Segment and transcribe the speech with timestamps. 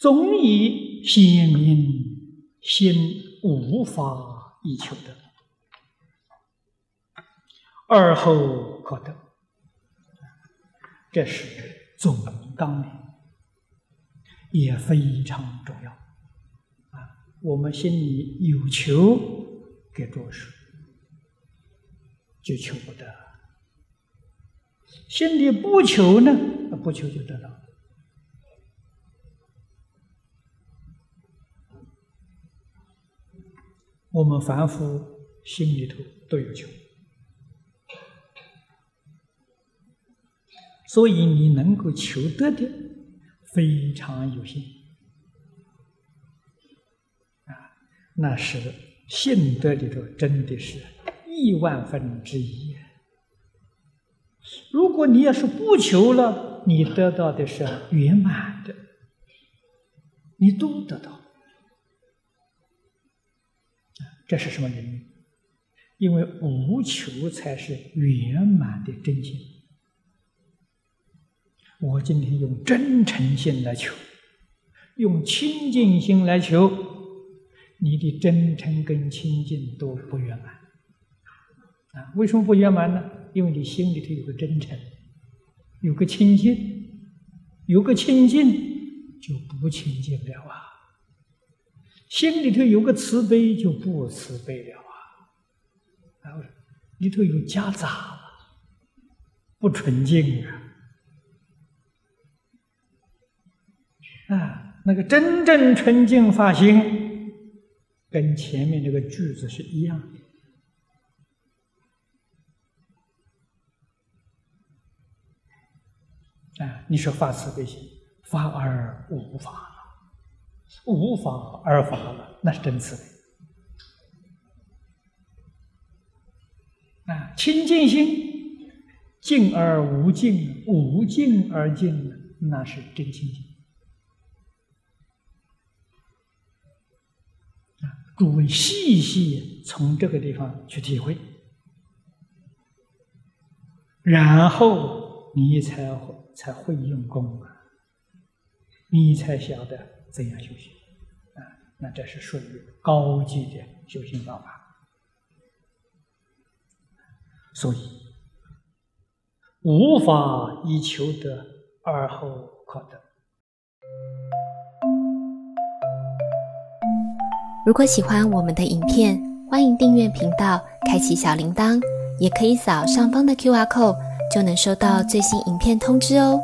[0.00, 5.14] 总以显明心无法以求得，
[7.86, 9.14] 而后可得，
[11.12, 12.16] 这是总
[12.56, 12.90] 纲领，
[14.52, 15.90] 也非常重要。
[15.90, 17.04] 啊，
[17.42, 19.18] 我们心里有求，
[19.94, 20.48] 给着手，
[22.42, 23.04] 就求不得；
[25.10, 26.32] 心里不求呢，
[26.82, 27.60] 不求就得到了。
[34.12, 35.00] 我们凡夫
[35.44, 36.66] 心里头都有求，
[40.88, 42.68] 所以你能够求得的
[43.54, 44.60] 非常有限
[47.44, 47.54] 啊，
[48.16, 48.74] 那是
[49.08, 50.80] 信德里头真的是
[51.28, 52.74] 亿万分之一。
[54.72, 58.74] 如果你要是不求了，你得到的是圆满的，
[60.38, 61.20] 你都得到。
[64.26, 65.00] 这是什么原因？
[65.98, 69.38] 因为无求才是圆满的真心。
[71.80, 73.94] 我今天用真诚心来求，
[74.96, 76.70] 用清净心来求，
[77.78, 80.46] 你的真诚跟清净都不圆满。
[81.92, 83.02] 啊，为什么不圆满呢？
[83.34, 84.78] 因为你心里头有个真诚，
[85.82, 86.56] 有个清净，
[87.66, 88.52] 有个清净
[89.20, 90.69] 就不清净了啊。
[92.10, 94.82] 心里头有个慈悲，就不慈悲了啊！
[96.22, 96.42] 然后，
[96.98, 98.18] 里头有夹杂，
[99.58, 100.74] 不纯净啊！
[104.28, 107.32] 啊，那个真正纯净发心，
[108.10, 110.18] 跟前面这个句子是一样的。
[116.64, 117.80] 啊，你说发慈悲心，
[118.24, 119.68] 发而无法。
[120.86, 123.02] 无法而法了，那是真慈悲
[127.12, 127.34] 啊！
[127.36, 128.70] 清净心，
[129.20, 133.42] 净而无净，无净而净，那是真清净
[137.80, 137.90] 啊！
[138.16, 141.18] 诸位细细从这个地方去体会，
[144.02, 147.59] 然后你才会才会用功啊，
[148.90, 149.78] 你才晓得。
[150.12, 150.72] 怎样修行
[151.34, 151.38] 啊？
[151.78, 154.60] 那这是属于高级的修行方法。
[157.54, 157.78] 所以
[159.62, 161.46] 无法以求得
[161.84, 162.28] 而后
[162.66, 163.00] 可得。
[167.64, 171.80] 如果喜欢我们的影片，欢迎订阅频道，开启小铃铛，
[172.18, 173.96] 也可以扫上方的 Q R code，
[174.34, 176.40] 就能收到最新影片通知哦。